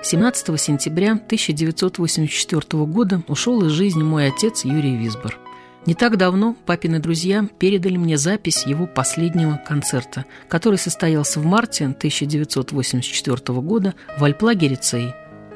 [0.00, 5.36] 17 сентября 1984 года ушел из жизни мой отец Юрий Висбор.
[5.86, 11.86] Не так давно папины друзья передали мне запись его последнего концерта, который состоялся в марте
[11.86, 14.76] 1984 года в Альплагере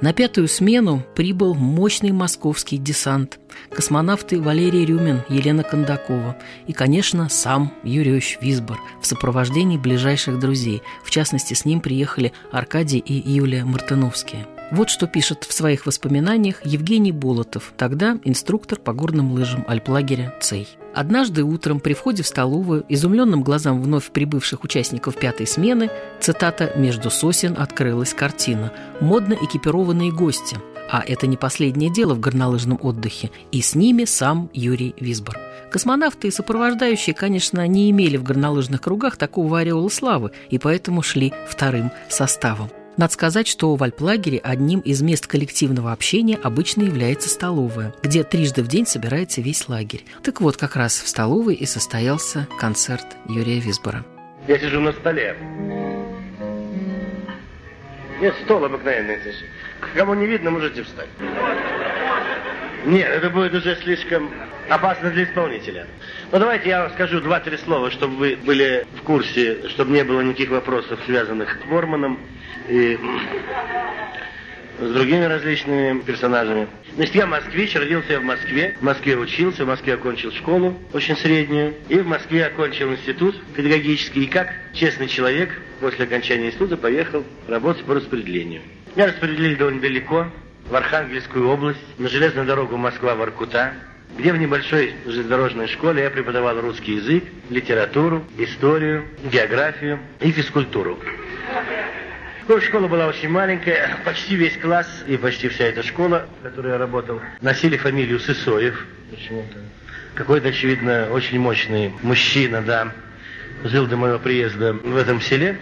[0.03, 3.39] на пятую смену прибыл мощный московский десант.
[3.71, 10.83] Космонавты Валерий Рюмин, Елена Кондакова и, конечно, сам Юрьевич Висбор в сопровождении ближайших друзей.
[11.05, 14.47] В частности, с ним приехали Аркадий и Юлия Мартыновские.
[14.73, 20.67] Вот что пишет в своих воспоминаниях Евгений Болотов, тогда инструктор по горным лыжам альплагеря «Цей».
[20.95, 27.11] Однажды утром при входе в столовую изумленным глазам вновь прибывших участников пятой смены, цитата «Между
[27.11, 28.73] сосен открылась картина.
[28.99, 30.57] Модно экипированные гости».
[30.91, 33.31] А это не последнее дело в горнолыжном отдыхе.
[33.51, 35.39] И с ними сам Юрий Висбор.
[35.71, 41.35] Космонавты и сопровождающие, конечно, не имели в горнолыжных кругах такого ореола славы, и поэтому шли
[41.47, 42.71] вторым составом.
[42.97, 48.63] Надо сказать, что в Альплагере одним из мест коллективного общения обычно является столовая, где трижды
[48.63, 50.05] в день собирается весь лагерь.
[50.23, 54.05] Так вот, как раз в столовой и состоялся концерт Юрия Висбора.
[54.47, 55.37] Я сижу на столе.
[58.21, 59.43] Нет, стол обыкновенный здесь.
[59.95, 61.09] Кому не видно, можете встать.
[62.85, 64.31] Нет, это будет уже слишком
[64.69, 65.87] опасно для исполнителя.
[66.31, 70.51] Ну, давайте я скажу два-три слова, чтобы вы были в курсе, чтобы не было никаких
[70.51, 72.19] вопросов, связанных с Борманом
[72.69, 72.99] и
[74.81, 76.67] с другими различными персонажами.
[76.97, 78.77] Значит, я москвич, родился я в Москве.
[78.81, 81.75] В Москве учился, в Москве окончил школу, очень среднюю.
[81.89, 84.25] И в Москве окончил институт педагогический.
[84.25, 88.63] И как честный человек после окончания института поехал работать по распределению.
[88.95, 90.27] Меня распределили довольно далеко,
[90.69, 93.75] в Архангельскую область, на железную дорогу Москва-Воркута,
[94.17, 100.99] где в небольшой железнодорожной школе я преподавал русский язык, литературу, историю, географию и физкультуру.
[102.61, 106.79] Школа была очень маленькая, почти весь класс и почти вся эта школа, в которой я
[106.79, 109.59] работал, носили фамилию Сысоев почему-то.
[110.15, 112.93] Какой-то, очевидно, очень мощный мужчина, да,
[113.65, 115.57] жил до моего приезда в этом селе.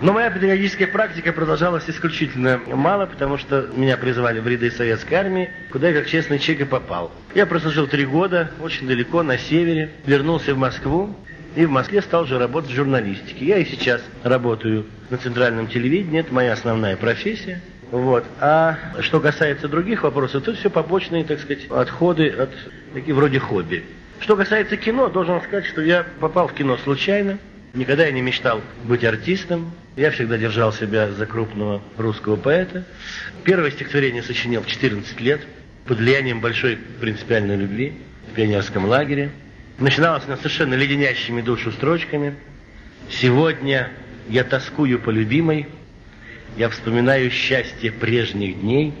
[0.00, 5.50] Но моя педагогическая практика продолжалась исключительно мало, потому что меня призывали в ряды советской армии,
[5.72, 7.10] куда я как честный человек и попал.
[7.34, 11.16] Я прослужил три года, очень далеко, на севере, вернулся в Москву,
[11.56, 13.46] и в Москве стал же работать в журналистике.
[13.46, 17.60] Я и сейчас работаю на центральном телевидении, это моя основная профессия.
[17.90, 18.24] Вот.
[18.40, 22.50] А что касается других вопросов, то все побочные, так сказать, отходы от
[22.92, 23.84] такие вроде хобби.
[24.20, 27.38] Что касается кино, должен сказать, что я попал в кино случайно.
[27.74, 29.72] Никогда я не мечтал быть артистом.
[29.96, 32.84] Я всегда держал себя за крупного русского поэта.
[33.44, 35.40] Первое стихотворение сочинил в 14 лет
[35.86, 37.94] под влиянием большой принципиальной любви
[38.30, 39.30] в пионерском лагере.
[39.78, 42.34] Начиналось она совершенно леденящими душу строчками.
[43.10, 43.90] «Сегодня
[44.28, 45.68] я тоскую по любимой,
[46.56, 48.92] я вспоминаю счастье прежних дней.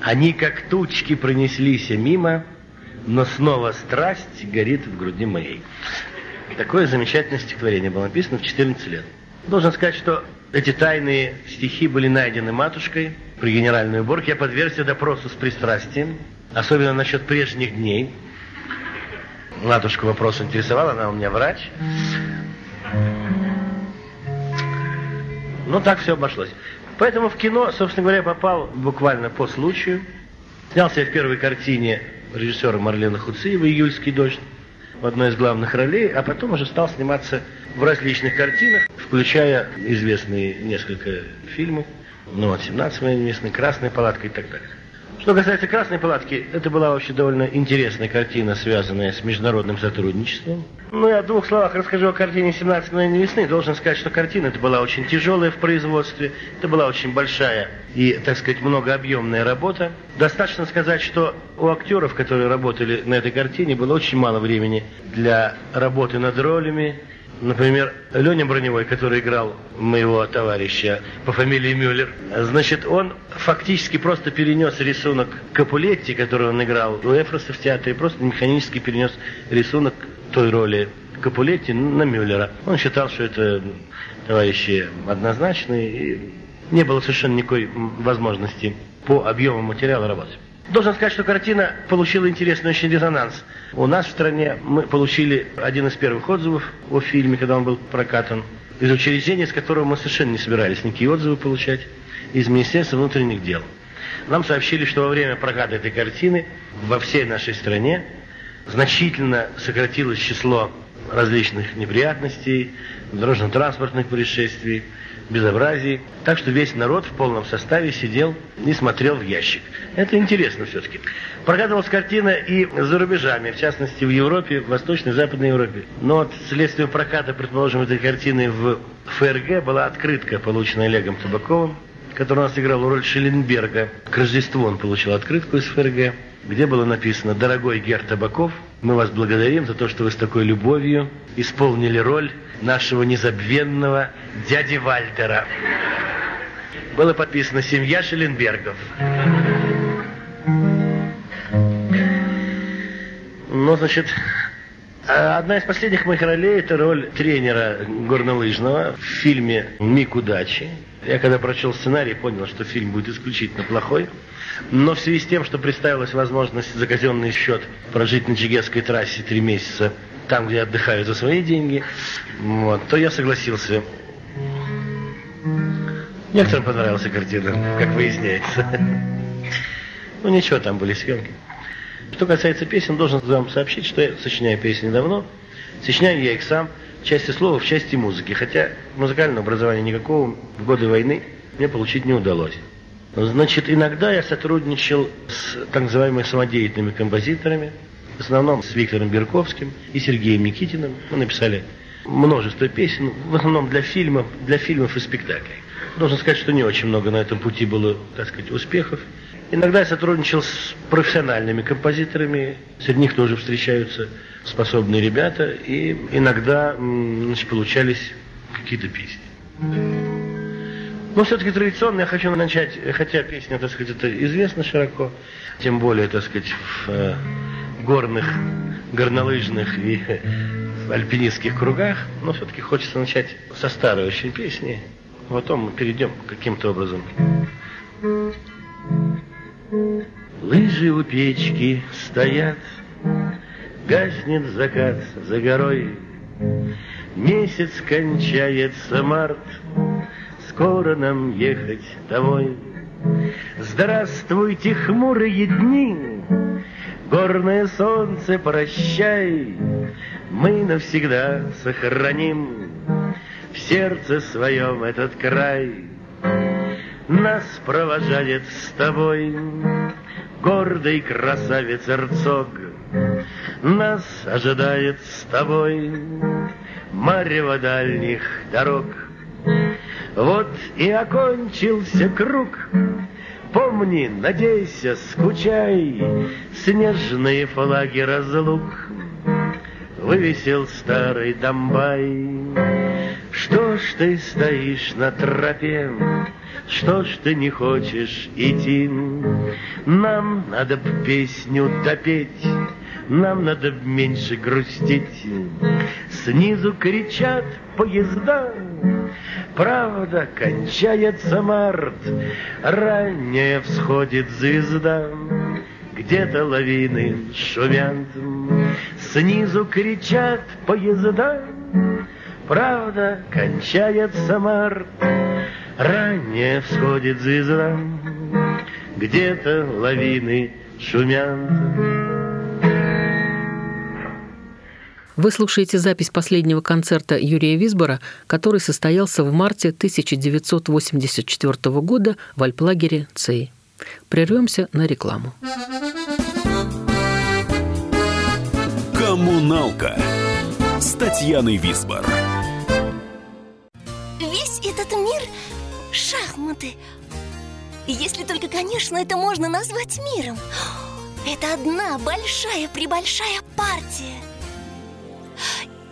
[0.00, 2.44] Они, как тучки, пронеслись мимо,
[3.04, 5.60] но снова страсть горит в груди моей».
[6.56, 9.04] Такое замечательное стихотворение было написано в 14 лет.
[9.48, 10.22] Должен сказать, что
[10.52, 14.32] эти тайные стихи были найдены матушкой при генеральной уборке.
[14.32, 16.16] Я подвергся допросу с пристрастием,
[16.54, 18.12] особенно насчет прежних дней.
[19.62, 21.70] Матушка вопрос интересовал, она у меня врач.
[25.68, 26.50] Ну, так все обошлось.
[26.98, 30.02] Поэтому в кино, собственно говоря, попал буквально по случаю.
[30.72, 32.02] Снялся я в первой картине
[32.34, 34.40] режиссера Марлена Хуциева «Июльский дождь»
[35.00, 37.40] в одной из главных ролей, а потом уже стал сниматься
[37.76, 41.20] в различных картинах, включая известные несколько
[41.54, 41.86] фильмов,
[42.32, 44.68] ну вот «17 известный», «Красная палатка» и так далее.
[45.22, 50.64] Что касается «Красной палатки», это была вообще довольно интересная картина, связанная с международным сотрудничеством.
[50.90, 53.46] Ну, я в двух словах расскажу о картине «17 мгновений весны».
[53.46, 58.14] Должен сказать, что картина это была очень тяжелая в производстве, это была очень большая и,
[58.14, 59.92] так сказать, многообъемная работа.
[60.18, 64.82] Достаточно сказать, что у актеров, которые работали на этой картине, было очень мало времени
[65.14, 66.98] для работы над ролями,
[67.42, 74.78] Например, Леня Броневой, который играл моего товарища по фамилии Мюллер, значит, он фактически просто перенес
[74.78, 79.10] рисунок Капулетти, который он играл у Эфроса в театре, просто механически перенес
[79.50, 79.92] рисунок
[80.30, 80.88] той роли
[81.20, 82.52] Капулетти на Мюллера.
[82.64, 83.60] Он считал, что это
[84.28, 86.32] товарищи однозначные, и
[86.70, 90.38] не было совершенно никакой возможности по объему материала работать.
[90.70, 93.44] Должен сказать, что картина получила интересный очень резонанс.
[93.72, 97.76] У нас в стране мы получили один из первых отзывов о фильме, когда он был
[97.76, 98.44] прокатан,
[98.80, 101.80] из учреждения, с которого мы совершенно не собирались никакие отзывы получать,
[102.32, 103.62] из Министерства внутренних дел.
[104.28, 106.46] Нам сообщили, что во время проката этой картины
[106.84, 108.04] во всей нашей стране
[108.66, 110.70] значительно сократилось число
[111.10, 112.70] различных неприятностей,
[113.10, 114.84] дорожно-транспортных происшествий,
[115.32, 116.00] безобразий.
[116.24, 118.34] Так что весь народ в полном составе сидел
[118.64, 119.62] и смотрел в ящик.
[119.96, 121.00] Это интересно все-таки.
[121.44, 125.84] Прокатывалась картина и за рубежами, в частности в Европе, в Восточной и Западной Европе.
[126.00, 131.76] Но вот следствием проката, предположим, этой картины в ФРГ была открытка, полученная Олегом Табаковым,
[132.14, 133.88] который у нас играл роль Шелленберга.
[134.10, 136.14] К Рождеству он получил открытку из ФРГ,
[136.44, 138.52] где было написано «Дорогой Гер Табаков,
[138.82, 142.30] мы вас благодарим за то, что вы с такой любовью исполнили роль
[142.60, 144.10] нашего незабвенного
[144.48, 145.46] дяди Вальтера».
[146.96, 148.76] Было подписано «Семья Шелленбергов».
[153.48, 154.06] Ну, значит,
[155.06, 160.70] одна из последних моих ролей– это роль тренера горнолыжного в фильме «Миг удачи».
[161.06, 164.08] Я когда прочел сценарий, понял, что фильм будет исключительно плохой.
[164.70, 167.62] Но в связи с тем, что представилась возможность за казенный счет
[167.92, 169.92] прожить на Чигетской трассе три месяца,
[170.28, 171.82] там, где отдыхаю за свои деньги,
[172.40, 173.82] вот, то я согласился.
[176.32, 178.66] Некоторым понравилась картина, как выясняется.
[180.22, 181.32] Ну ничего, там были съемки.
[182.12, 185.24] Что касается песен, должен вам сообщить, что я сочиняю песни давно.
[185.84, 186.68] Сочиняю я их сам,
[187.02, 188.32] в части слова, в части музыки.
[188.32, 191.22] Хотя музыкального образования никакого в годы войны
[191.58, 192.54] мне получить не удалось.
[193.14, 197.72] Значит, иногда я сотрудничал с так называемыми самодеятельными композиторами,
[198.16, 200.94] в основном с Виктором Берковским и Сергеем Никитиным.
[201.10, 201.64] Мы написали
[202.04, 205.56] множество песен, в основном для фильмов, для фильмов и спектаклей.
[205.98, 209.00] Должен сказать, что не очень много на этом пути было, так сказать, успехов.
[209.52, 214.08] Иногда я сотрудничал с профессиональными композиторами, среди них тоже встречаются
[214.44, 218.12] способные ребята, и иногда значит, получались
[218.54, 219.20] какие-то песни.
[221.14, 225.12] Но все-таки традиционно я хочу начать, хотя песня, так сказать, это известна широко,
[225.58, 227.14] тем более, так сказать, в э,
[227.84, 228.24] горных,
[228.94, 230.02] горнолыжных и
[230.90, 234.80] альпинистских кругах, но все-таки хочется начать со старой очень песни,
[235.28, 237.02] потом мы перейдем каким-то образом.
[240.42, 242.58] Лыжи у печки стоят,
[243.88, 245.96] Гаснет закат за горой,
[247.16, 249.38] Месяц кончается март,
[250.46, 252.54] Скоро нам ехать домой.
[253.58, 256.20] Здравствуйте, хмурые дни,
[257.10, 259.56] Горное солнце, прощай,
[260.30, 262.70] Мы навсегда сохраним
[263.54, 265.86] В сердце своем этот край.
[267.08, 269.36] Нас провожает с тобой
[270.40, 272.48] гордый красавец Эрцог.
[273.62, 275.92] Нас ожидает с тобой
[276.92, 278.86] марево дальних дорог.
[280.14, 282.68] Вот и окончился круг,
[283.52, 286.28] Помни, надейся, скучай,
[286.64, 288.88] Снежные флаги разлук
[289.98, 292.28] Вывесил старый Домбай.
[293.30, 295.90] Что ж ты стоишь на тропе,
[296.68, 298.88] что ж ты не хочешь идти?
[299.86, 302.46] Нам надо песню допеть,
[303.08, 305.26] нам надо меньше грустить.
[306.10, 307.44] Снизу кричат
[307.76, 308.52] поезда,
[309.54, 311.94] Правда, кончается март,
[312.62, 315.08] ранняя всходит звезда,
[315.92, 318.06] где-то лавины шумят,
[318.98, 321.44] снизу кричат поезда,
[322.48, 324.86] правда, кончается март,
[325.82, 327.76] Ранее всходит звезда,
[328.96, 331.36] где-то лавины шумят.
[335.16, 337.98] Вы слушаете запись последнего концерта Юрия Висбора,
[338.28, 343.50] который состоялся в марте 1984 года в альплагере ЦЕЙ.
[344.08, 345.34] Прервемся на рекламу.
[348.96, 349.98] Коммуналка
[350.78, 352.06] с Татьяной Висбор.
[356.32, 356.74] Шахматы.
[357.86, 360.38] Если только, конечно, это можно назвать миром.
[361.26, 364.20] Это одна большая-пребольшая партия.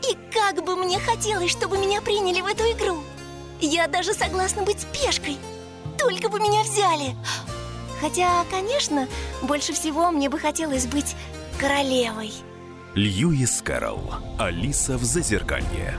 [0.08, 3.02] И как бы мне хотелось, чтобы меня приняли в эту игру.
[3.60, 5.36] Я даже согласна быть пешкой.
[5.98, 7.14] Только бы меня взяли.
[8.00, 9.06] Хотя, конечно,
[9.42, 11.14] больше всего мне бы хотелось быть
[11.58, 12.32] королевой.
[12.94, 14.14] Льюис Кэрролл.
[14.38, 15.98] Алиса в Зазеркалье.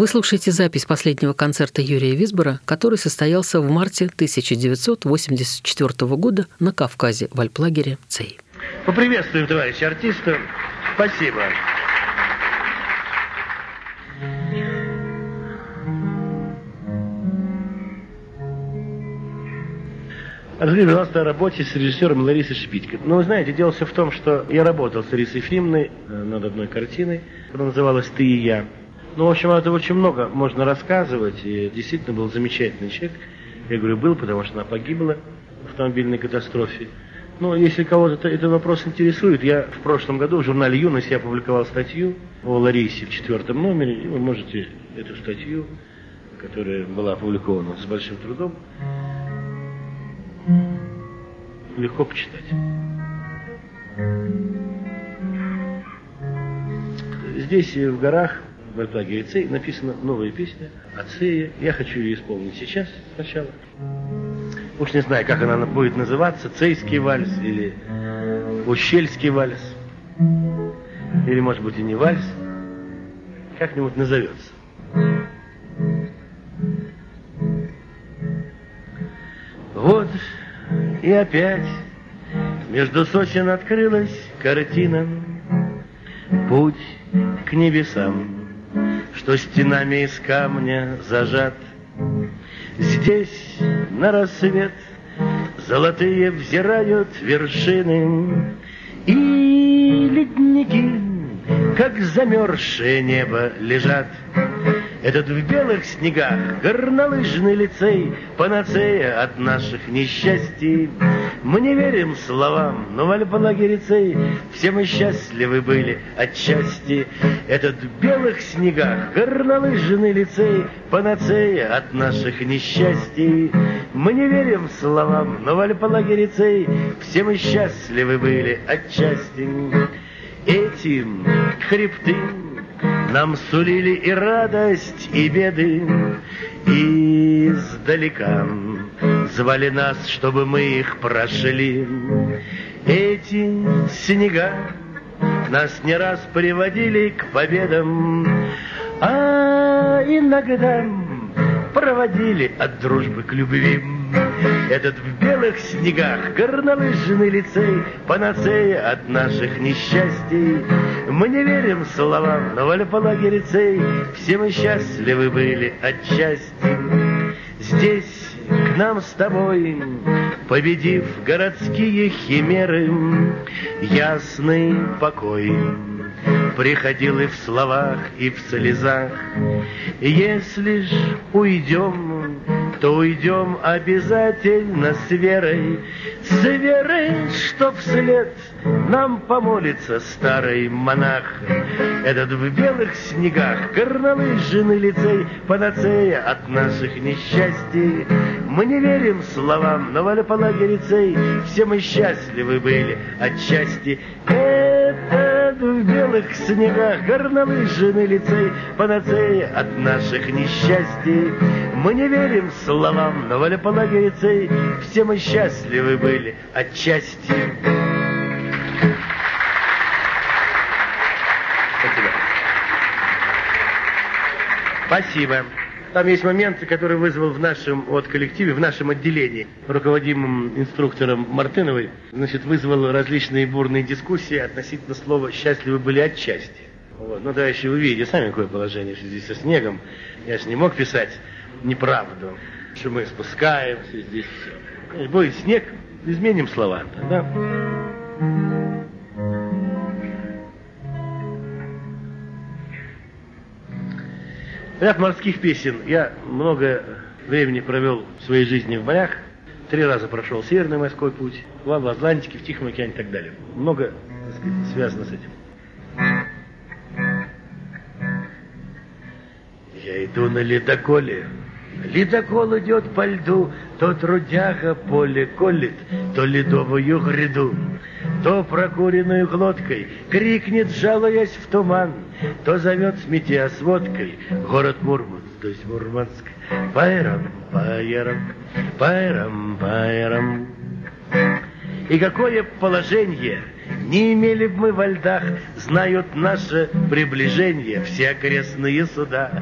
[0.00, 7.28] Вы слушаете запись последнего концерта Юрия Висбора, который состоялся в марте 1984 года на Кавказе
[7.30, 8.38] в альплагере ЦЕЙ.
[8.86, 10.38] Поприветствуем товарища артиста.
[10.94, 11.42] Спасибо.
[20.58, 22.96] Разговаривал у нас о работе с режиссером Ларисой Шпитько.
[23.04, 26.42] Но вы знаете, дело все в том, что я работал с Ларисой Ефимовной э, над
[26.42, 28.64] одной картиной, которая называлась «Ты и я».
[29.16, 33.18] Ну, в общем, это очень много можно рассказывать, и действительно был замечательный человек.
[33.68, 35.16] Я говорю, был, потому что она погибла
[35.62, 36.88] в автомобильной катастрофе.
[37.40, 41.64] Но если кого-то этот вопрос интересует, я в прошлом году в журнале «Юность» я опубликовал
[41.64, 42.14] статью
[42.44, 45.66] о Ларисе в четвертом номере, и вы можете эту статью,
[46.38, 48.54] которая была опубликована с большим трудом,
[51.76, 52.44] легко почитать.
[57.36, 58.42] Здесь, в горах,
[58.74, 61.50] в альплагере Цей, написана новая песня о Цее.
[61.60, 63.48] Я хочу ее исполнить сейчас сначала.
[64.78, 67.74] Уж не знаю, как она будет называться, Цейский вальс или
[68.66, 69.60] Ущельский вальс.
[71.26, 72.24] Или, может быть, и не вальс.
[73.58, 74.52] Как-нибудь назовется.
[79.74, 80.08] Вот
[81.02, 81.66] и опять
[82.70, 85.06] между сосен открылась картина
[86.48, 86.76] Путь
[87.46, 88.39] к небесам,
[89.14, 91.54] что стенами из камня зажат.
[92.78, 93.58] Здесь
[93.90, 94.72] на рассвет
[95.66, 98.54] золотые взирают вершины
[99.06, 101.00] И ледники,
[101.76, 104.06] как замерзшее небо, лежат.
[105.02, 110.90] Этот в белых снегах горнолыжный лицей, Панацея от наших несчастий.
[111.42, 114.14] Мы не верим словам, но в альпалагерицей
[114.52, 117.06] Все мы счастливы были отчасти.
[117.48, 123.50] Этот в белых снегах горнолыжный лицей, Панацея от наших несчастий.
[123.94, 126.68] Мы не верим словам, но в альпалагерицей
[127.00, 129.48] Все мы счастливы были отчасти.
[130.46, 131.26] Этим
[131.68, 132.16] хребты
[133.12, 135.82] нам сулили и радость, и беды,
[136.66, 138.46] и издалека
[139.30, 141.86] звали нас, чтобы мы их прошли.
[142.86, 144.52] Эти снега
[145.50, 148.26] нас не раз приводили к победам,
[149.00, 150.84] а иногда
[151.74, 153.82] проводили от дружбы к любви.
[154.70, 160.64] Этот в белых снегах горнолыжный лицей, Панацея от наших несчастий.
[161.08, 163.42] Мы не верим словам, но в альпалаге
[164.14, 166.78] Все мы счастливы были отчасти.
[167.60, 169.82] Здесь к нам с тобой,
[170.48, 172.90] победив городские химеры,
[173.80, 175.52] Ясный покой
[176.56, 179.12] приходил и в словах, и в слезах.
[180.00, 180.90] Если ж
[181.32, 182.40] уйдем,
[182.80, 185.80] то уйдем обязательно с верой,
[186.22, 188.34] с верой, что вслед
[188.64, 191.24] нам помолится старый монах.
[192.04, 198.06] Этот в белых снегах горнолыжный лицей, панацея от наших несчастий.
[198.48, 200.08] Мы не верим словам, но в
[200.66, 203.98] лицей все мы счастливы были отчасти.
[205.50, 211.32] Этот в белых снегах горнолыжный лицей, панацея от наших несчастий.
[211.74, 213.40] Мы не верим словам, но
[214.82, 217.56] все мы счастливы были отчасти.
[224.86, 225.44] Спасибо.
[225.92, 231.90] Там есть моменты, которые вызвал в нашем вот, коллективе, в нашем отделении, руководимым инструктором Мартыновой,
[232.12, 236.70] значит, вызвал различные бурные дискуссии относительно слова «счастливы были отчасти».
[236.96, 237.24] Вот.
[237.24, 239.80] Ну, дальше вы видите сами, какое положение в связи со снегом.
[240.26, 241.10] Я же не мог писать
[241.64, 242.36] неправду,
[242.76, 245.08] что мы спускаемся здесь все.
[245.08, 245.64] Будет снег,
[246.06, 247.89] изменим слова, да?
[254.80, 255.82] Ряд морских песен.
[255.86, 256.82] Я много
[257.28, 259.10] времени провел в своей жизни в морях.
[259.68, 263.34] Три раза прошел Северный морской путь, в Атлантике, в Тихом океане и так далее.
[263.54, 263.92] Много,
[264.26, 265.30] так сказать, связано с этим.
[269.84, 271.26] Я иду на ледоколе,
[271.84, 275.74] Ледокол идет по льду, то трудяга поле колет,
[276.14, 277.54] то ледовую гряду.
[278.22, 281.92] То прокуренную глоткой крикнет, жалуясь в туман,
[282.44, 284.18] То зовет с метея с водкой
[284.48, 286.24] город Мурманск, то есть Мурманск.
[286.74, 288.32] Пайрам, пайрам,
[288.78, 290.59] пайрам, пайрам.
[291.90, 293.42] И какое положение
[293.86, 295.24] не имели бы мы во льдах,
[295.56, 299.32] знают наше приближение все окрестные суда.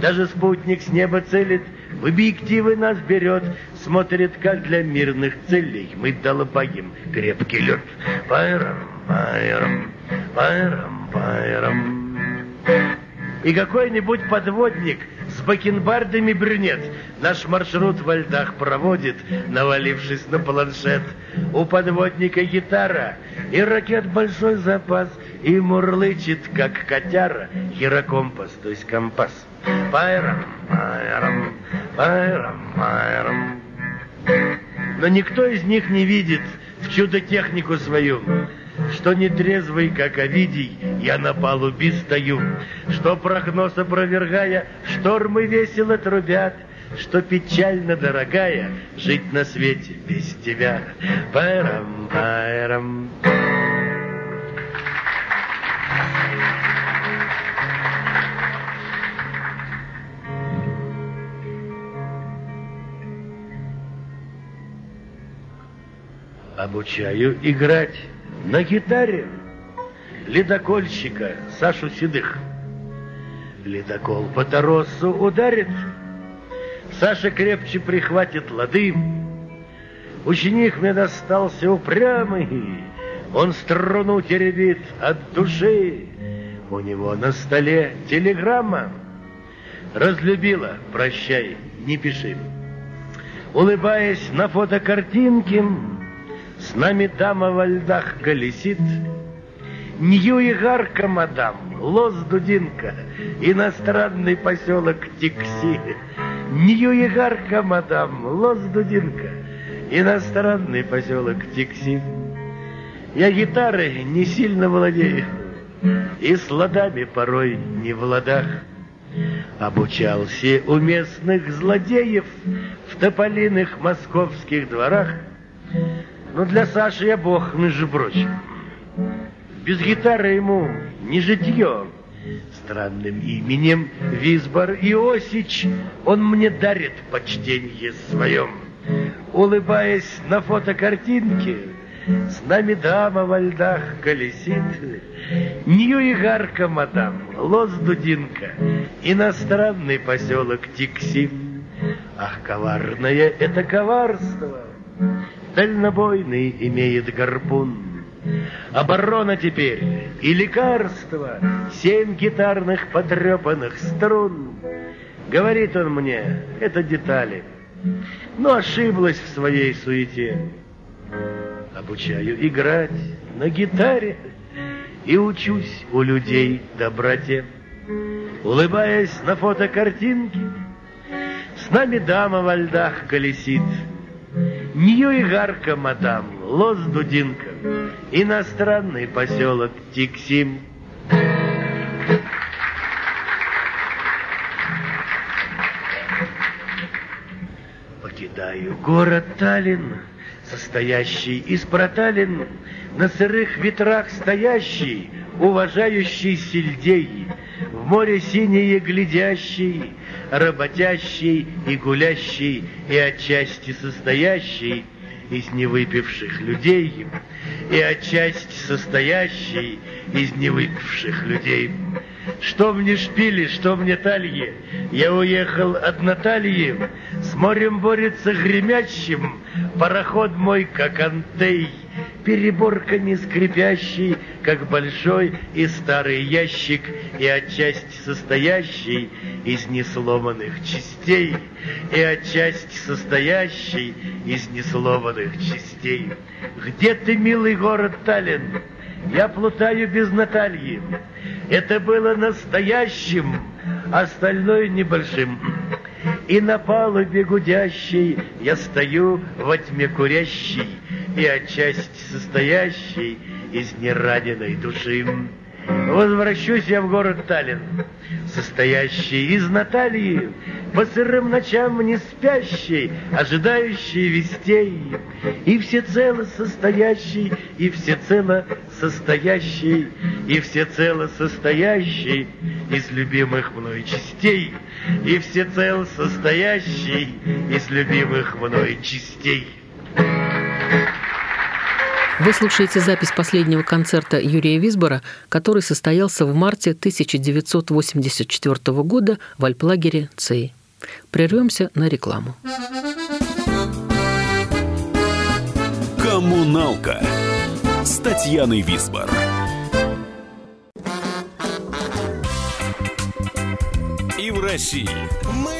[0.00, 1.62] Даже спутник с неба целит,
[2.00, 3.42] в объективы нас берет,
[3.82, 7.80] смотрит, как для мирных целей мы долбаем крепкий лед.
[8.28, 9.90] Пайрам, пайрам,
[10.32, 12.99] пайрам, пайрам.
[13.42, 16.80] И какой-нибудь подводник с бакенбардами брюнет
[17.22, 19.16] наш маршрут во льдах проводит,
[19.48, 21.02] навалившись на планшет.
[21.54, 23.16] У подводника гитара
[23.50, 25.08] и ракет большой запас,
[25.42, 29.32] и мурлычет, как котяра, хирокомпас, то есть компас.
[29.90, 31.54] Пайрам, пайрам,
[31.96, 33.60] пайрам, пайрам.
[34.98, 36.42] Но никто из них не видит
[36.80, 38.20] в чудо-технику свою,
[38.94, 42.40] что нетрезвый, как Овидий, я на палубе стою,
[42.90, 46.54] что прогноз опровергая, штормы весело трубят,
[46.98, 50.82] что печально, дорогая, жить на свете без тебя.
[51.32, 53.10] Пайрам, пайрам.
[66.56, 67.96] Обучаю играть
[68.44, 69.26] на гитаре
[70.26, 72.38] ледокольщика Сашу Седых.
[73.64, 75.68] Ледокол по торосу ударит,
[76.98, 78.94] Саша крепче прихватит лады.
[80.24, 82.48] Ученик мне достался упрямый,
[83.34, 86.06] Он струну теребит от души.
[86.70, 88.92] У него на столе телеграмма.
[89.94, 92.36] Разлюбила, прощай, не пиши.
[93.54, 95.64] Улыбаясь на фотокартинке,
[96.60, 98.78] С нами дама во льдах колесит.
[99.98, 102.94] Нью-Игарка, мадам, Лос-Дудинка,
[103.40, 105.80] Иностранный поселок Тикси.
[106.52, 109.30] Нью-Игарка, мадам, Лос-Дудинка,
[109.90, 112.02] Иностранный поселок Тикси.
[113.14, 115.24] Я гитары не сильно владею,
[116.20, 118.46] И с ладами порой не в ладах.
[119.58, 122.26] Обучался у местных злодеев
[122.88, 125.14] В тополиных московских дворах.
[126.34, 128.28] Но для Саши я бог, между прочим.
[129.64, 130.68] Без гитары ему
[131.02, 131.86] не житье.
[132.52, 135.66] Странным именем Визбор Иосич
[136.04, 138.50] он мне дарит почтенье своем.
[139.32, 141.56] Улыбаясь на фотокартинке,
[142.06, 144.62] с нами дама во льдах колесит.
[145.66, 148.52] Нью-Игарка, мадам, Лос-Дудинка,
[149.02, 151.64] иностранный поселок Тиксим.
[152.18, 154.64] Ах, коварное это коварство!
[155.60, 158.02] Дальнобойный имеет гарпун.
[158.72, 161.38] Оборона теперь и лекарство,
[161.74, 164.54] семь гитарных потрепанных струн.
[165.30, 167.44] Говорит он мне, это детали,
[168.38, 170.48] но ошиблась в своей суете.
[171.76, 172.98] Обучаю играть
[173.36, 174.16] на гитаре
[175.04, 177.44] и учусь у людей доброте.
[178.44, 180.40] Улыбаясь на фотокартинке,
[181.54, 183.60] с нами дама во льдах колесит.
[184.74, 187.50] Нью-Игарка, мадам, Лос-Дудинка,
[188.12, 190.60] иностранный поселок Тиксим.
[198.00, 199.96] Покидаю город Таллин,
[200.44, 202.46] состоящий из проталин,
[202.96, 207.26] на сырых ветрах стоящий, уважающий сельдей,
[207.90, 209.92] море синее глядящий,
[210.30, 214.84] работящий и гулящий, и отчасти состоящий
[215.28, 217.06] из невыпивших людей,
[217.68, 219.80] и отчасти состоящий
[220.12, 221.72] из невыпивших людей.
[222.40, 224.54] Что мне шпили, что мне тальи,
[224.92, 226.76] я уехал от Натальи,
[227.22, 229.40] с морем борется гремящим,
[229.80, 231.70] пароход мой как антей,
[232.24, 236.82] переборками скрипящий, как большой и старый ящик,
[237.18, 239.10] и отчасти состоящий
[239.44, 241.36] из несломанных частей,
[241.94, 246.12] и отчасти состоящий из несломанных частей.
[246.64, 248.62] Где ты, милый город Таллин?
[249.12, 250.82] Я плутаю без Натальи.
[251.48, 253.34] Это было настоящим,
[253.92, 255.38] остальное небольшим.
[256.28, 260.78] И на палубе гудящей я стою во тьме курящей
[261.16, 263.18] и отчасти состоящей
[263.52, 265.04] из нераненной души.
[265.66, 267.60] Возвращусь я в город Таллин,
[268.26, 270.32] состоящий из Натальи,
[270.72, 274.96] по сырым ночам не спящий, ожидающий вестей,
[275.44, 278.46] и всецело состоящий, и всецело
[278.80, 279.88] состоящий,
[280.26, 282.28] и всецело состоящий
[282.70, 284.54] из любимых мной частей,
[285.04, 287.14] и всецело состоящий
[287.50, 289.59] из любимых мной частей.
[292.20, 295.00] Вы слушаете запись последнего концерта Юрия Висбора,
[295.30, 300.52] который состоялся в марте 1984 года в альплагере ЦЕЙ.
[301.10, 302.36] Прервемся на рекламу.
[306.02, 307.02] Коммуналка
[307.84, 309.08] с Татьяной Висбор.
[314.18, 314.88] И в России.
[315.32, 315.59] Мысли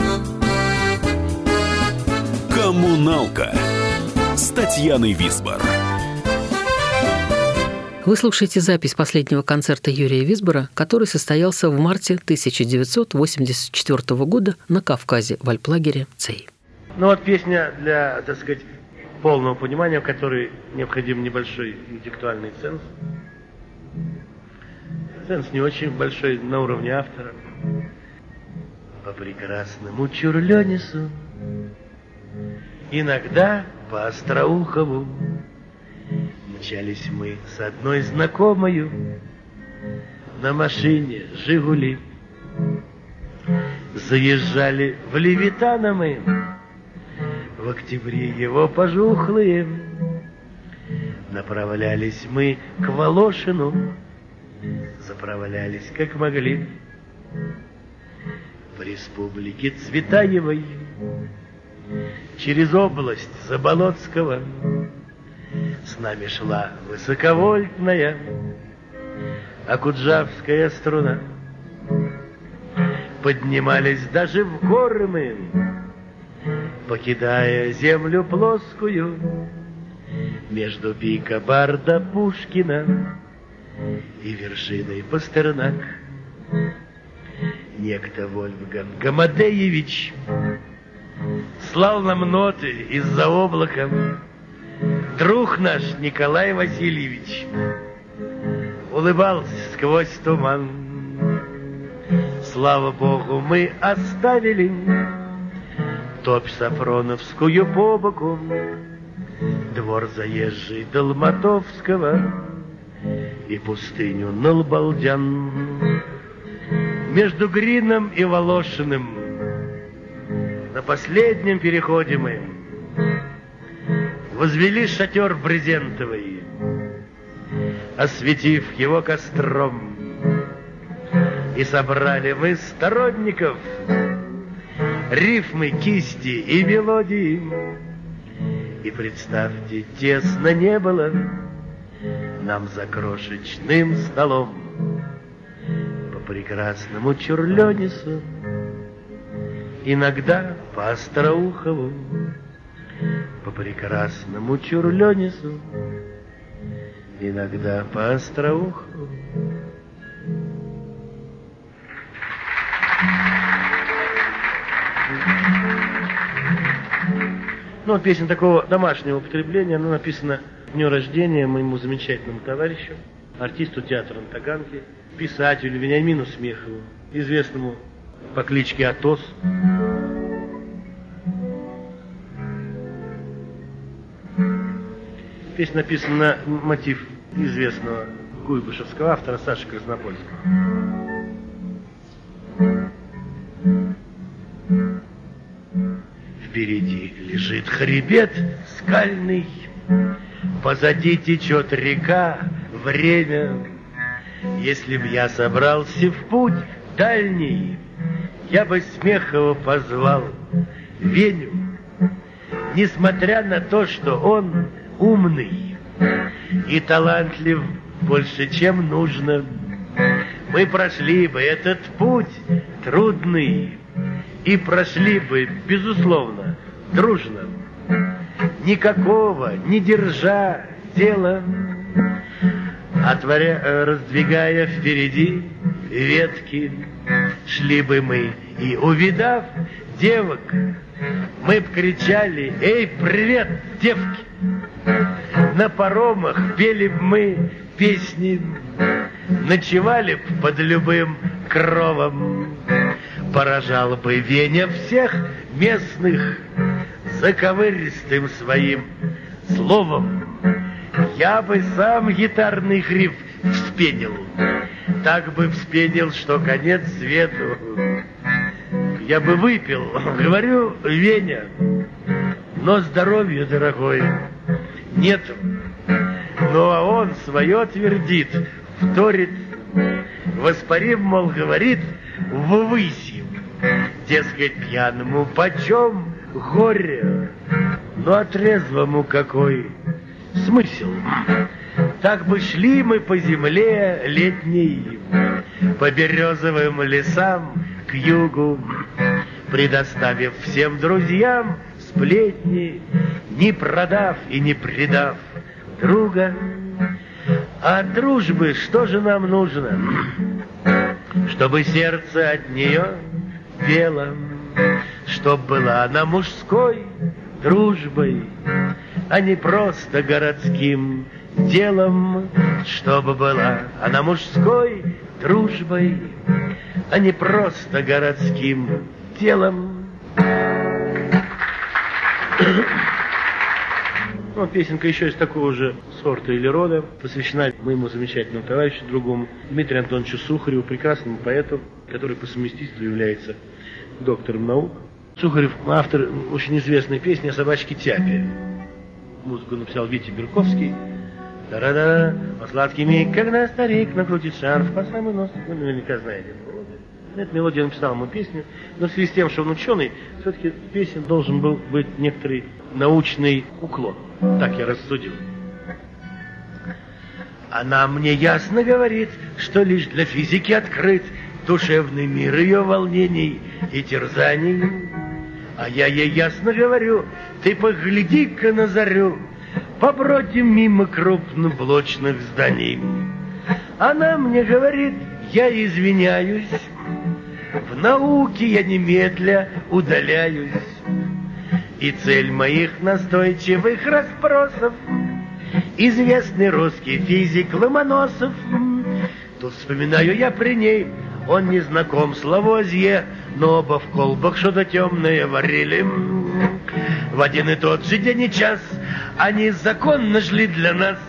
[2.61, 3.49] Коммуналка
[4.35, 5.59] с Татьяной Висбор.
[8.05, 15.39] Вы слушаете запись последнего концерта Юрия Висбора, который состоялся в марте 1984 года на Кавказе
[15.41, 16.49] в альплагере ЦЕЙ.
[16.97, 18.61] Ну вот песня для, так сказать,
[19.23, 22.79] полного понимания, в которой необходим небольшой интеллектуальный ценз.
[25.27, 27.33] Ценз не очень большой, на уровне автора.
[29.03, 31.09] По прекрасному Чурлёнису,
[32.91, 35.07] иногда по Остроухову,
[36.61, 38.91] Мчались мы с одной знакомою
[40.43, 41.97] на машине «Жигули».
[43.95, 46.19] Заезжали в Левитана мы,
[47.57, 49.65] в октябре его пожухлые.
[51.31, 53.95] Направлялись мы к Волошину,
[54.99, 56.67] заправлялись как могли.
[58.77, 60.63] В республике Цветаевой,
[62.43, 64.41] через область Заболоцкого,
[65.85, 68.17] с нами шла высоковольтная
[69.67, 71.19] Акуджавская струна.
[73.21, 75.37] Поднимались даже в горы мы,
[76.87, 79.47] Покидая землю плоскую,
[80.49, 83.19] Между пика Барда Пушкина
[84.23, 85.75] И вершиной Пастернак.
[87.77, 90.13] Некто Вольфган Гамадеевич
[91.71, 93.89] Слал нам ноты из-за облака,
[95.17, 97.47] Друг наш Николай Васильевич
[98.91, 100.69] улыбался сквозь туман.
[102.43, 104.69] Слава Богу, мы оставили
[106.23, 108.37] топь Сафроновскую по боку,
[109.73, 112.19] двор заезжий Долматовского
[113.47, 116.01] и пустыню Налбалдян.
[117.13, 119.20] Между Грином и Волошиным
[120.73, 122.41] на последнем переходе мы
[124.33, 126.43] возвели шатер брезентовый,
[127.97, 129.89] осветив его костром.
[131.57, 133.57] И собрали мы сторонников,
[135.11, 137.41] рифмы, кисти и мелодии.
[138.83, 141.11] И представьте, тесно не было
[142.41, 144.55] нам за крошечным столом
[146.13, 148.21] по прекрасному Чурленису,
[149.85, 151.91] иногда по Остроухову
[153.43, 155.59] по прекрасному Чурленису,
[157.19, 158.83] иногда по Остроуху.
[167.85, 170.39] Ну, песня такого домашнего употребления, она написана
[170.73, 172.93] дню рождения моему замечательному товарищу,
[173.39, 174.83] артисту театра на Таганке,
[175.17, 176.81] писателю Вениамину Смехову,
[177.11, 177.75] известному
[178.35, 179.19] по кличке Атос.
[185.69, 188.05] Написана на мотив известного
[188.47, 190.39] куйбышевского автора Саши Краснопольского.
[196.43, 198.31] Впереди лежит хребет
[198.77, 199.45] скальный,
[200.63, 202.39] Позади течет река,
[202.83, 203.67] время.
[204.59, 206.53] Если б я собрался в путь
[206.97, 207.77] дальний,
[208.49, 210.23] Я бы Смехова позвал
[210.99, 211.51] Веню,
[212.75, 214.67] Несмотря на то, что он
[215.01, 215.75] умный,
[216.67, 217.61] и талантлив
[218.01, 219.43] больше, чем нужно.
[220.49, 222.31] Мы прошли бы этот путь
[222.85, 223.77] трудный
[224.45, 226.55] и прошли бы, безусловно,
[226.93, 227.47] дружно.
[228.63, 231.43] Никакого не держа дела,
[233.03, 235.43] отворя, э, раздвигая впереди
[235.89, 236.71] ветки,
[237.47, 239.45] шли бы мы и, увидав
[239.99, 240.39] девок,
[241.43, 243.47] мы б кричали «Эй, привет,
[243.81, 244.60] девки!»
[245.55, 248.41] На паромах пели б мы песни,
[249.47, 251.17] Ночевали б под любым
[251.49, 252.55] кровом.
[253.33, 255.15] Поражал бы Веня всех
[255.53, 256.39] местных
[257.19, 258.85] Заковыристым своим
[259.49, 260.23] словом.
[261.17, 263.13] Я бы сам гитарный гриф
[263.43, 264.17] вспенил,
[265.03, 267.57] Так бы вспенил, что конец свету.
[269.01, 269.83] Я бы выпил,
[270.19, 271.45] говорю, Веня,
[272.61, 274.01] но здоровья, дорогой,
[274.95, 275.33] нету.
[276.53, 278.29] Ну а он свое твердит,
[278.79, 279.29] вторит,
[280.37, 281.79] воспарим, мол, говорит,
[282.31, 283.21] ввысь
[284.07, 287.29] Дескать, пьяному почем горе,
[287.95, 289.71] но а трезвому какой
[290.45, 290.91] смысл?
[292.01, 294.99] Так бы шли мы по земле летней,
[295.79, 297.53] по березовым лесам
[297.87, 298.59] к югу,
[299.51, 301.57] предоставив всем друзьям
[301.91, 302.81] сплетни,
[303.37, 305.15] не продав и не предав
[305.79, 306.33] друга.
[307.61, 309.79] А дружбы что же нам нужно?
[311.29, 312.95] Чтобы сердце от нее
[313.67, 314.07] пело,
[315.05, 316.83] Чтоб была она мужской
[317.43, 318.25] дружбой,
[319.09, 321.05] А не просто городским
[321.37, 322.29] делом,
[322.65, 324.83] Чтобы была она мужской
[325.21, 326.01] дружбой,
[326.89, 328.87] А не просто городским
[329.19, 329.70] делом.
[334.35, 339.83] Ну, песенка еще из такого же сорта или рода, посвящена моему замечательному товарищу, другому, Дмитрию
[339.83, 341.59] Антоновичу Сухареву, прекрасному поэту,
[341.91, 343.35] который по совместительству является
[343.99, 344.71] доктором наук.
[345.17, 348.25] Сухарев автор очень известной песни о собачке Тяпе.
[349.25, 350.73] Музыку написал Витя Берковский.
[351.51, 352.47] Да-да-да, по
[352.85, 355.29] миг, когда старик накрутит шарф по самый нос.
[355.47, 356.33] Вы наверняка знаете
[357.15, 357.25] мелодию.
[357.25, 358.45] Эту мелодию написал ему песню,
[358.79, 363.45] но в связи с тем, что он ученый, все-таки песен должен был быть некоторый научный
[363.61, 363.95] уклон.
[364.19, 365.13] Так я рассудил.
[367.49, 371.03] Она мне ясно говорит, что лишь для физики открыт
[371.45, 373.41] душевный мир ее волнений
[373.73, 374.63] и терзаний.
[375.57, 377.05] А я ей ясно говорю,
[377.43, 379.19] ты погляди-ка на зарю,
[379.79, 382.79] побродим мимо крупноблочных зданий.
[383.77, 384.93] Она мне говорит,
[385.31, 386.47] я извиняюсь,
[387.53, 390.51] в науке я немедля удаляюсь.
[391.79, 394.73] И цель моих настойчивых расспросов
[395.77, 398.33] Известный русский физик Ломоносов.
[399.39, 400.87] Тут вспоминаю я при ней
[401.27, 405.83] Он не знаком с Лавозье Но оба в колбах что-то темное варили.
[407.11, 408.59] В один и тот же день и час
[409.17, 410.99] Они законно жили для нас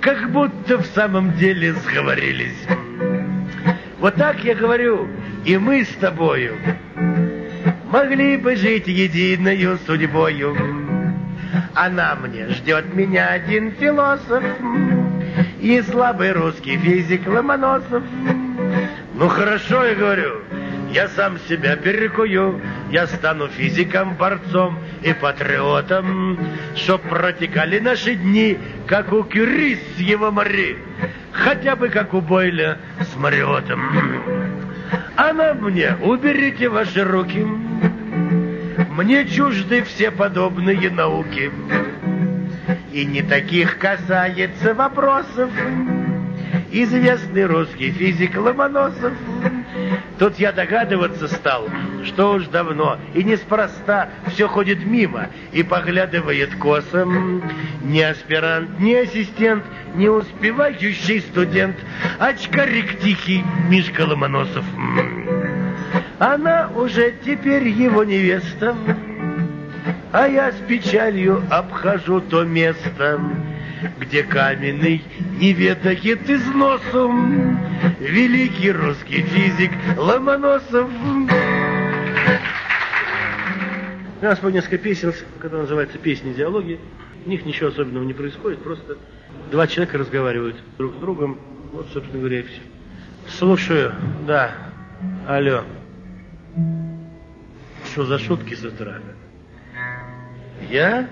[0.00, 2.56] Как будто в самом деле сговорились.
[3.98, 5.08] Вот так я говорю
[5.44, 6.56] И мы с тобою
[7.90, 10.56] могли бы жить единою судьбою.
[11.74, 14.44] Она мне ждет меня один философ
[15.60, 18.02] и слабый русский физик Ломоносов.
[19.14, 20.42] Ну хорошо, я говорю,
[20.92, 26.38] я сам себя перекую, я стану физиком, борцом и патриотом,
[26.74, 30.78] чтоб протекали наши дни, как у Кюри с его Мари,
[31.32, 34.39] хотя бы как у Бойля с Мариотом.
[35.20, 37.44] Она мне, уберите ваши руки,
[38.90, 41.52] мне чужды все подобные науки.
[42.90, 45.50] И не таких касается вопросов
[46.72, 49.12] известный русский физик Ломоносов.
[50.18, 51.68] Тут я догадываться стал,
[52.04, 57.42] что уж давно и неспроста все ходит мимо и поглядывает косом.
[57.82, 61.76] Ни аспирант, ни ассистент, не успевающий студент,
[62.20, 64.64] очкарик тихий Мишка Ломоносов.
[66.18, 68.76] Она уже теперь его невеста,
[70.12, 73.18] а я с печалью обхожу то место,
[73.98, 75.02] где каменный
[75.38, 77.58] не ведает износом
[77.98, 80.90] великий русский физик Ломоносов.
[84.20, 86.78] Нас по несколько песен, которые называются песни диалоги.
[87.24, 88.98] В них ничего особенного не происходит, просто
[89.50, 91.38] два человека разговаривают друг с другом.
[91.72, 92.60] Вот, собственно говоря, и все.
[93.28, 93.94] Слушаю,
[94.26, 94.52] да.
[95.28, 95.62] Алло.
[97.84, 98.98] Что за шутки с утра?
[100.68, 101.08] Я?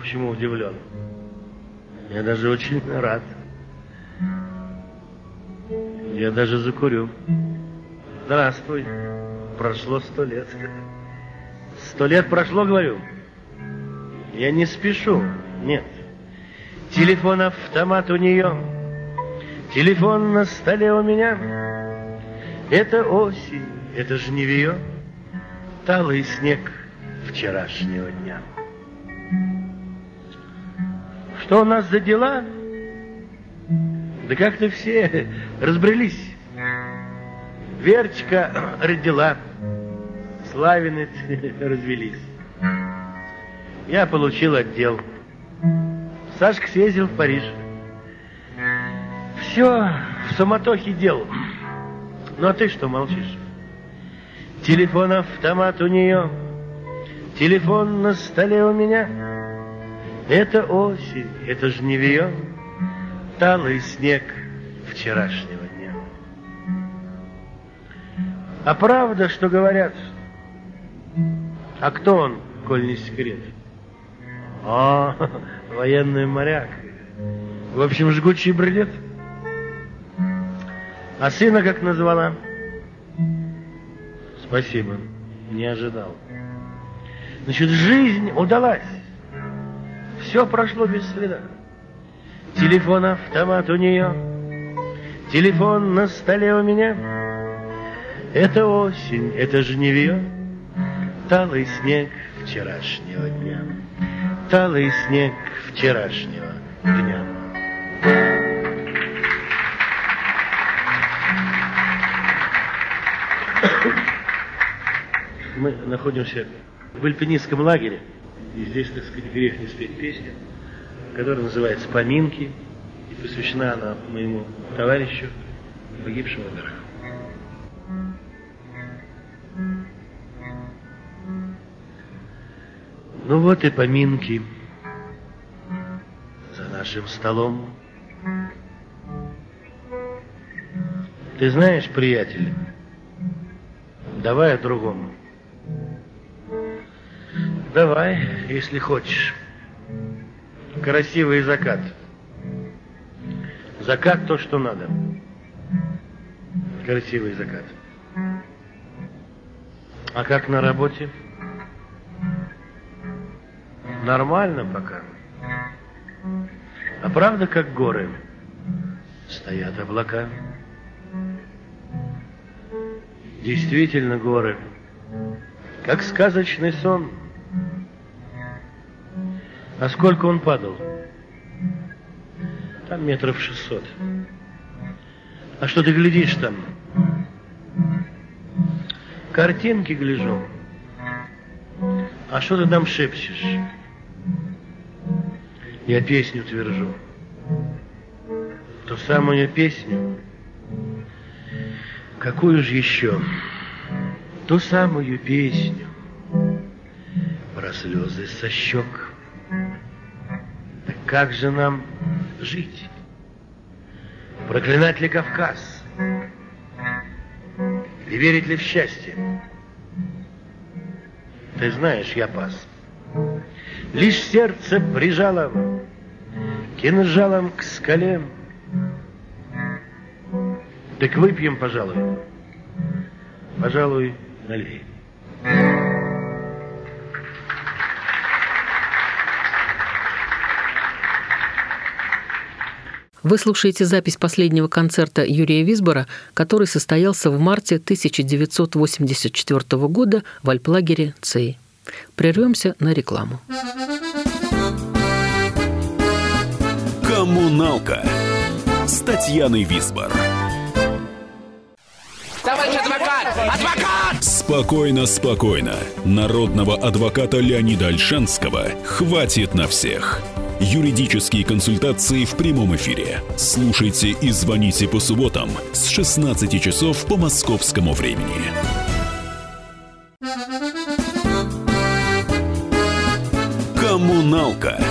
[0.00, 0.74] Почему удивлен?
[2.10, 3.22] Я даже очень рад.
[6.14, 7.08] Я даже закурю.
[8.26, 8.84] Здравствуй.
[9.58, 10.48] Прошло сто лет.
[11.78, 12.98] Сто лет прошло, говорю.
[14.34, 15.22] Я не спешу,
[15.62, 15.84] нет.
[16.90, 18.77] Телефон-автомат у нее.
[19.74, 21.38] Телефон на столе у меня.
[22.70, 24.78] Это осень, это жневье.
[25.84, 26.72] Талый снег
[27.28, 28.40] вчерашнего дня.
[31.42, 32.44] Что у нас за дела?
[34.26, 35.26] Да как-то все
[35.60, 36.34] разбрелись.
[37.80, 39.36] Верочка родила,
[40.50, 41.08] Славины
[41.60, 42.20] развелись.
[43.86, 44.98] Я получил отдел.
[46.38, 47.42] Сашка съездил в Париж.
[49.58, 49.90] Все
[50.30, 51.26] в суматохе дел.
[52.38, 53.36] Ну а ты что молчишь?
[54.62, 56.30] Телефон-автомат у нее,
[57.40, 59.08] телефон на столе у меня.
[60.28, 62.30] Это осень, это жневье,
[63.40, 64.22] талый снег
[64.92, 65.92] вчерашнего дня.
[68.64, 69.94] А правда, что говорят?
[71.80, 73.40] А кто он, коль не секрет?
[74.64, 75.16] А,
[75.76, 76.68] военный моряк.
[77.74, 78.90] В общем, жгучий бред.
[81.20, 82.32] А сына как назвала?
[84.44, 84.96] Спасибо,
[85.50, 86.14] не ожидал.
[87.44, 88.82] Значит, жизнь удалась.
[90.20, 91.40] Все прошло без следа.
[92.54, 94.14] Телефон, автомат у нее,
[95.32, 96.96] телефон на столе у меня.
[98.32, 100.22] Это осень, это жневье,
[101.28, 102.10] талый снег
[102.44, 103.62] вчерашнего дня.
[104.50, 105.32] Талый снег
[105.72, 106.52] вчерашнего
[106.84, 108.37] дня.
[115.58, 116.46] Мы находимся
[116.94, 118.00] в альпинистском лагере.
[118.54, 120.30] И здесь, так сказать, грех не спеть песню,
[121.16, 122.52] которая называется «Поминки»,
[123.10, 124.44] и посвящена она моему
[124.76, 125.26] товарищу,
[126.04, 126.74] погибшему в горах.
[133.26, 134.40] Ну вот и поминки
[136.56, 137.68] за нашим столом.
[141.40, 142.54] Ты знаешь, приятель,
[144.22, 145.17] давай о другом.
[147.74, 149.34] Давай, если хочешь.
[150.82, 151.80] Красивый закат.
[153.80, 154.88] Закат то, что надо.
[156.86, 157.64] Красивый закат.
[160.14, 161.10] А как на работе?
[164.04, 165.02] Нормально пока.
[167.02, 168.08] А правда, как горы?
[169.28, 170.28] Стоят облака.
[173.42, 174.56] Действительно горы.
[175.84, 177.10] Как сказочный сон.
[179.80, 180.76] А сколько он падал?
[182.88, 183.84] Там метров шестьсот.
[185.60, 186.56] А что ты глядишь там?
[189.30, 190.42] Картинки гляжу.
[192.30, 193.44] А что ты там шепчешь?
[195.86, 196.92] Я песню твержу.
[198.86, 200.18] Ту самую песню.
[202.18, 203.20] Какую же еще?
[204.48, 205.86] Ту самую песню
[207.54, 208.97] про слезы со щек.
[211.08, 211.84] Как же нам
[212.38, 212.86] жить?
[214.46, 215.82] Проклинать ли Кавказ?
[218.10, 219.14] И верить ли в счастье?
[221.58, 222.66] Ты знаешь, я пас.
[223.94, 225.50] Лишь сердце прижало
[226.76, 228.20] кинжалом к скале.
[231.00, 232.18] Так выпьем, пожалуй.
[233.58, 234.14] Пожалуй,
[234.46, 234.84] налей.
[243.28, 251.14] Вы слушаете запись последнего концерта Юрия Висбора, который состоялся в марте 1984 года в альплагере
[251.20, 251.58] ЦЕЙ.
[252.16, 253.38] Прервемся на рекламу.
[257.06, 258.02] «Коммуналка»
[258.86, 260.10] с Татьяной Висбор.
[262.42, 263.26] Товарищ адвокат!
[263.36, 264.24] Адвокат!
[264.24, 265.76] Спокойно, спокойно.
[266.06, 270.22] Народного адвоката Леонида Альшанского хватит на всех.
[270.60, 273.22] Юридические консультации в прямом эфире.
[273.36, 278.50] Слушайте и звоните по субботам с 16 часов по московскому времени.
[283.80, 284.82] «Коммуналка»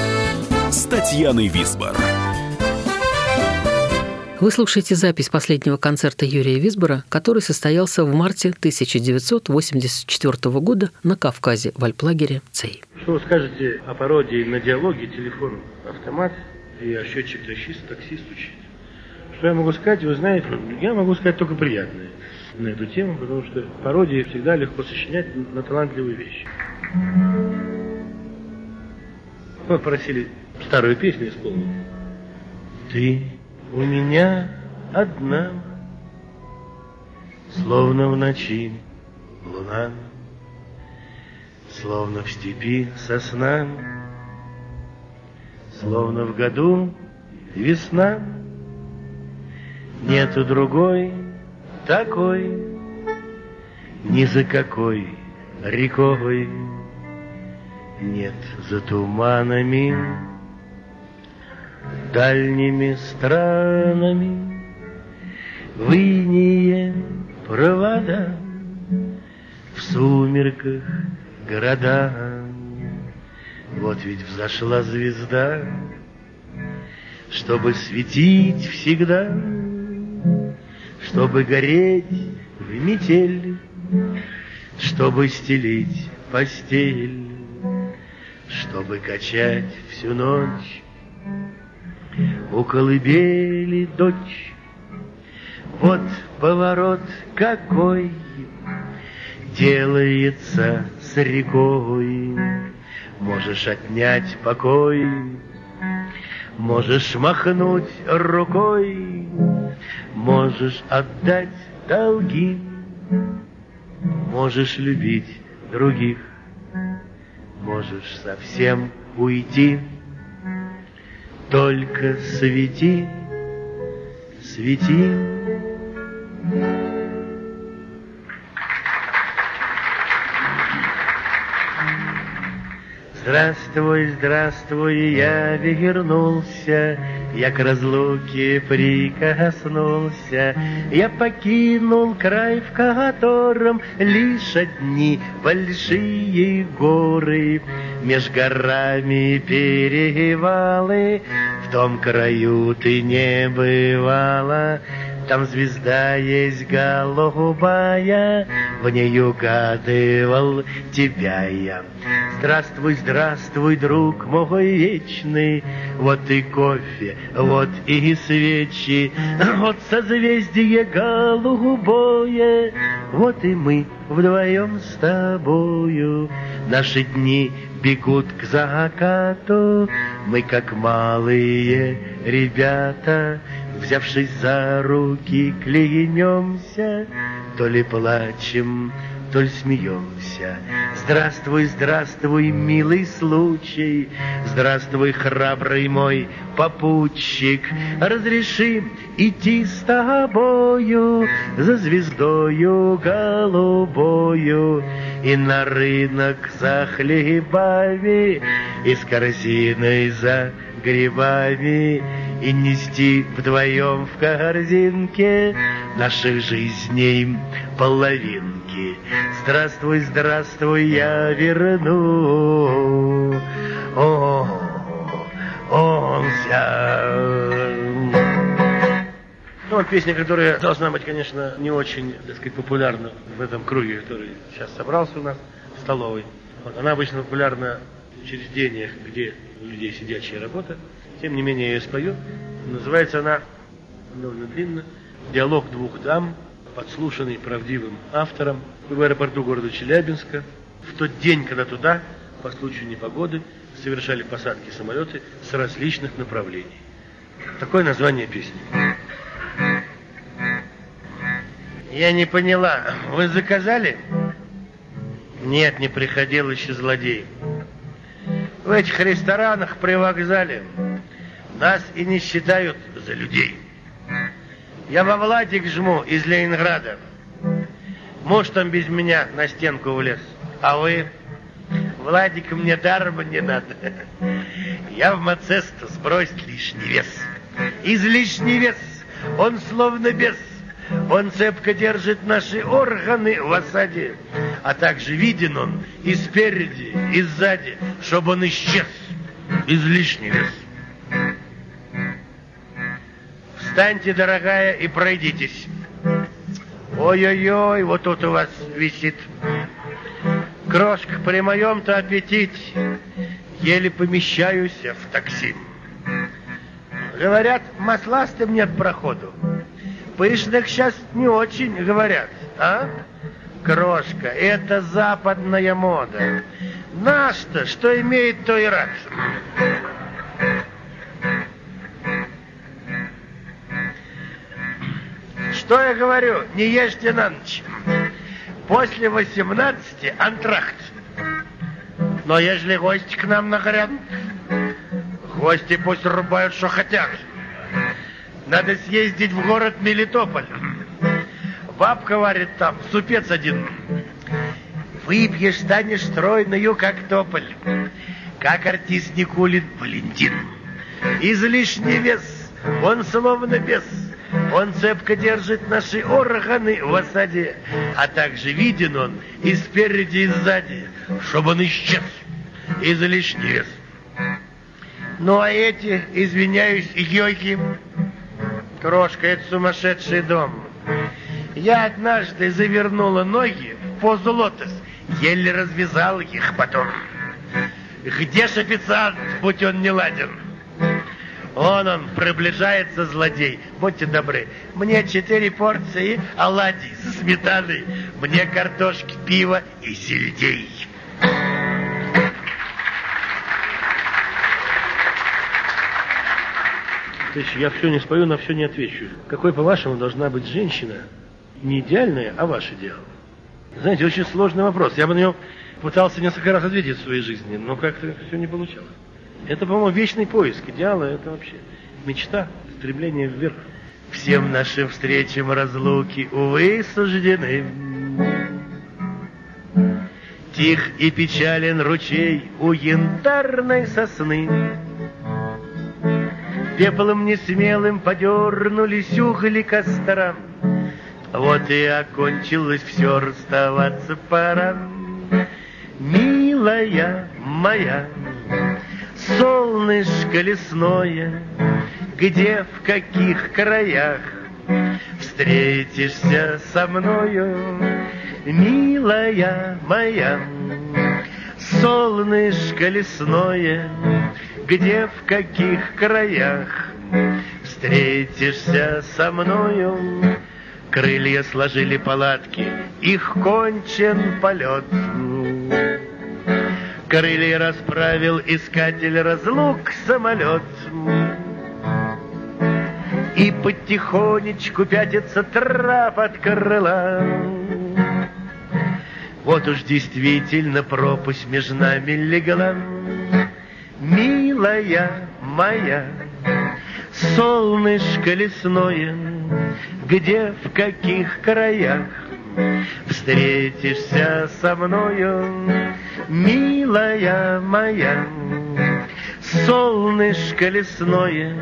[0.71, 1.97] с Татьяной Висбор.
[4.39, 11.73] Вы слушаете запись последнего концерта Юрия Висбора, который состоялся в марте 1984 года на Кавказе
[11.75, 12.86] в альплагере ЦЕЙ.
[13.07, 16.33] Что вы скажете о пародии на диалоге телефон автомат
[16.81, 18.51] и а счетчик таксист, такси стучит.
[19.37, 20.03] Что я могу сказать?
[20.03, 20.47] Вы знаете,
[20.81, 22.09] я могу сказать только приятное
[22.57, 26.45] на эту тему, потому что пародии всегда легко сочинять на талантливые вещи.
[29.69, 30.27] Попросили
[30.65, 31.65] старую песню исполнить.
[32.91, 33.21] Ты
[33.71, 34.51] у меня
[34.91, 35.53] одна,
[37.55, 38.73] Словно в ночи
[39.45, 39.91] луна,
[41.81, 43.67] Словно в степи сосна,
[45.79, 46.91] Словно в году
[47.53, 48.19] весна.
[50.01, 51.13] Нету другой
[51.85, 52.51] такой,
[54.03, 55.07] Ни за какой
[55.63, 56.49] рекой,
[58.01, 58.33] Нет
[58.69, 59.95] за туманами,
[62.11, 64.63] Дальними странами,
[65.75, 65.93] В
[67.45, 68.35] провода,
[69.75, 70.81] В сумерках
[71.47, 72.43] города.
[73.77, 75.61] Вот ведь взошла звезда,
[77.31, 79.31] Чтобы светить всегда,
[81.07, 82.05] Чтобы гореть
[82.59, 83.57] в метель,
[84.79, 87.31] Чтобы стелить постель,
[88.47, 90.81] Чтобы качать всю ночь
[92.51, 94.53] У колыбели дочь.
[95.79, 96.01] Вот
[96.39, 97.01] поворот
[97.35, 98.11] какой
[99.57, 102.37] Делается с рекой,
[103.19, 105.03] Можешь отнять покой,
[106.59, 109.27] Можешь махнуть рукой,
[110.13, 111.49] Можешь отдать
[111.87, 112.59] долги,
[114.31, 115.41] Можешь любить
[115.71, 116.19] других,
[117.61, 119.79] Можешь совсем уйти.
[121.49, 123.07] Только свети,
[124.43, 125.27] свети.
[133.27, 136.97] Здравствуй, здравствуй, я вернулся,
[137.35, 140.55] Я к разлуке прикоснулся,
[140.89, 147.61] Я покинул край, в котором Лишь одни большие горы,
[148.01, 151.21] Меж горами перевалы,
[151.67, 154.79] В том краю ты не бывала,
[155.27, 158.47] там звезда есть голубая,
[158.81, 161.83] В ней угадывал тебя я.
[162.39, 165.63] Здравствуй, здравствуй, друг мой вечный,
[165.97, 169.11] Вот и кофе, вот и свечи,
[169.57, 172.73] Вот созвездие голубое,
[173.11, 176.29] Вот и мы вдвоем с тобою.
[176.69, 177.51] Наши дни
[177.81, 179.89] бегут к закату,
[180.27, 183.39] Мы как малые ребята,
[183.81, 187.07] Взявшись за руки, клянемся,
[187.57, 188.91] То ли плачем,
[189.31, 190.57] то ли смеемся.
[190.95, 194.09] Здравствуй, здравствуй, милый случай,
[194.47, 197.61] Здравствуй, храбрый мой попутчик,
[198.01, 198.83] Разреши
[199.17, 204.83] идти с тобою За звездою голубою
[205.23, 208.41] И на рынок за хлебами
[208.83, 210.51] И с корзиной за
[210.83, 212.01] грибами
[212.41, 215.55] И нести вдвоем в корзинке
[215.97, 217.37] Наших жизней
[217.77, 218.97] половинки.
[219.43, 223.33] Здравствуй, здравствуй, я верну.
[223.95, 224.47] О,
[225.71, 226.25] он
[229.77, 234.29] ну, песня, которая должна быть, конечно, не очень, так сказать, популярна в этом круге, который
[234.51, 235.37] сейчас собрался у нас
[235.75, 236.25] в столовой.
[236.63, 237.79] Вот, она обычно популярна
[238.15, 240.77] в учреждениях, где у людей сидячая работа.
[241.21, 242.15] Тем не менее, я ее спою.
[242.67, 243.41] Называется она
[244.15, 244.83] довольно длинно
[245.33, 246.35] «Диалог двух дам»,
[246.75, 250.43] подслушанный правдивым автором в аэропорту города Челябинска.
[250.87, 252.01] В тот день, когда туда,
[252.43, 253.41] по случаю непогоды,
[253.81, 256.65] совершали посадки самолеты с различных направлений.
[257.59, 258.59] Такое название песни.
[261.91, 263.97] Я не поняла, вы заказали?
[265.41, 267.25] Нет, не приходил еще злодей.
[268.63, 270.63] В этих ресторанах при вокзале
[271.59, 273.57] нас и не считают за людей.
[274.89, 276.97] Я во Владик жму из Ленинграда.
[278.23, 280.19] Муж там без меня на стенку влез.
[280.61, 281.07] А вы?
[281.99, 283.75] Владик мне даром не надо.
[284.91, 287.07] Я в Мацесту сбросить лишний вес.
[287.83, 288.77] Излишний вес,
[289.37, 290.37] он словно бес.
[291.09, 294.15] Он цепко держит наши органы в осаде,
[294.63, 298.85] а также виден он и спереди, и сзади, чтобы он исчез.
[299.67, 300.53] Излишний вес.
[303.77, 305.67] Встаньте, дорогая, и пройдитесь.
[306.97, 309.13] Ой-ой-ой, вот тут у вас висит.
[310.67, 312.97] Крошка, при моем-то аппетите
[313.59, 315.55] еле помещаюсь в такси.
[317.19, 319.31] Говорят, масластым нет проходу.
[320.17, 322.89] Пышных сейчас не очень говорят, а?
[323.63, 326.41] Крошка, это западная мода.
[326.95, 328.89] Наш-то, что имеет, то и рад.
[335.57, 336.43] Что я говорю?
[336.53, 337.63] Не ешьте на ночь.
[338.67, 340.75] После 18 антракт.
[342.25, 344.01] Но ежели гости к нам нагрянут,
[345.35, 347.09] гости пусть рубают, что хотят.
[348.45, 350.45] Надо съездить в город Мелитополь.
[351.79, 353.67] Бабка варит там, супец один.
[355.05, 357.55] Выпьешь, станешь стройную, как тополь.
[358.39, 360.33] Как артист Никулин Валентин.
[361.21, 362.51] Излишний вес,
[362.83, 363.83] он словно бес.
[364.53, 367.55] Он цепко держит наши органы в осаде,
[367.95, 370.87] а также виден он и спереди, и сзади,
[371.29, 372.03] чтобы он исчез.
[372.81, 373.67] Излишний вес.
[375.19, 377.57] Ну а эти, извиняюсь, йойки,
[378.81, 380.63] крошка, это сумасшедший дом.
[381.55, 384.71] Я однажды завернула ноги в позу лотос,
[385.21, 386.87] еле развязал их потом.
[388.03, 390.46] Где ж официант, будь он не ладен?
[391.57, 393.59] Он он, приближается злодей.
[393.79, 394.47] Будьте добры.
[394.75, 397.83] Мне четыре порции оладий со сметаной.
[398.21, 400.69] Мне картошки, пива и сельдей.
[407.55, 409.05] Я все не спою, на все не отвечу.
[409.27, 410.95] Какой, по-вашему, должна быть женщина?
[411.63, 412.99] Не идеальная, а ваш идеал.
[413.81, 414.93] Знаете, очень сложный вопрос.
[414.95, 415.35] Я бы на него
[415.81, 418.89] пытался несколько раз ответить в своей жизни, но как-то все не получалось.
[419.47, 421.55] Это, по-моему, вечный поиск идеала, это вообще
[422.05, 423.55] мечта, стремление вверх.
[424.11, 427.65] Всем нашим встречам разлуки, увы, суждены.
[430.53, 434.49] Тих и печален ручей у янтарной сосны.
[436.77, 440.35] Пеплом несмелым подернулись угли костра.
[441.31, 444.77] Вот и окончилось все, расставаться пора.
[445.99, 448.07] Милая моя,
[449.27, 451.41] солнышко лесное,
[452.17, 454.21] где, в каких краях
[455.19, 457.57] встретишься со мною,
[458.45, 460.39] милая моя,
[461.81, 463.89] солнышко лесное,
[464.67, 466.91] где, в каких краях
[467.63, 469.97] встретишься со мною,
[470.89, 472.67] крылья сложили палатки,
[473.01, 474.85] их кончен полет.
[477.09, 480.63] Крылья расправил искатель разлук самолет.
[483.37, 487.23] И потихонечку пятится трап от крыла.
[489.45, 492.75] Вот уж действительно пропасть между нами легла.
[494.01, 496.07] Милая моя,
[497.13, 499.15] солнышко лесное,
[500.05, 502.26] где, в каких краях
[503.07, 505.65] встретишься со мною,
[506.27, 508.25] милая моя,
[509.41, 511.55] солнышко лесное,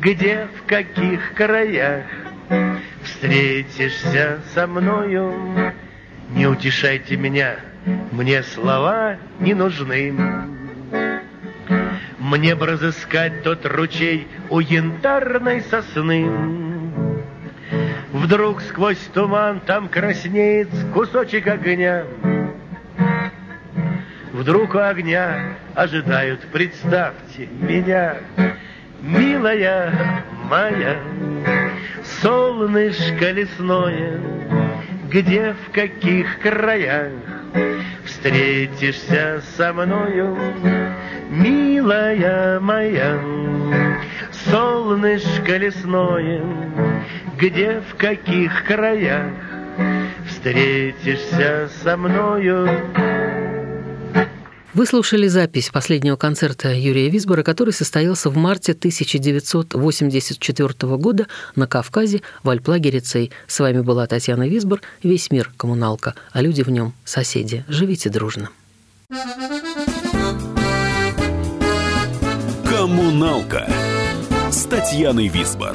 [0.00, 2.04] где, в каких краях
[3.02, 5.34] встретишься со мною,
[6.30, 7.56] не утешайте меня,
[8.12, 10.14] мне слова не нужны.
[12.18, 16.65] Мне бы разыскать тот ручей у янтарной сосны.
[18.26, 22.02] Вдруг сквозь туман там краснеет кусочек огня.
[24.32, 28.16] Вдруг у огня ожидают, представьте меня,
[29.00, 30.96] милая моя,
[32.20, 34.20] солнышко лесное,
[35.08, 37.12] где в каких краях
[38.04, 40.36] встретишься со мною,
[41.30, 43.20] милая моя,
[44.32, 46.42] солнышко лесное,
[47.38, 49.32] где в каких краях
[50.28, 52.68] встретишься со мною.
[54.74, 62.20] Вы слушали запись последнего концерта Юрия Висбора, который состоялся в марте 1984 года на Кавказе
[62.42, 63.32] в Альплагере Цей.
[63.46, 64.82] С вами была Татьяна Висбор.
[65.02, 67.64] Весь мир– коммуналка, а люди в нем– соседи.
[67.68, 68.50] Живите дружно.
[72.68, 73.66] Коммуналка
[74.50, 75.74] с Татьяной Висбор.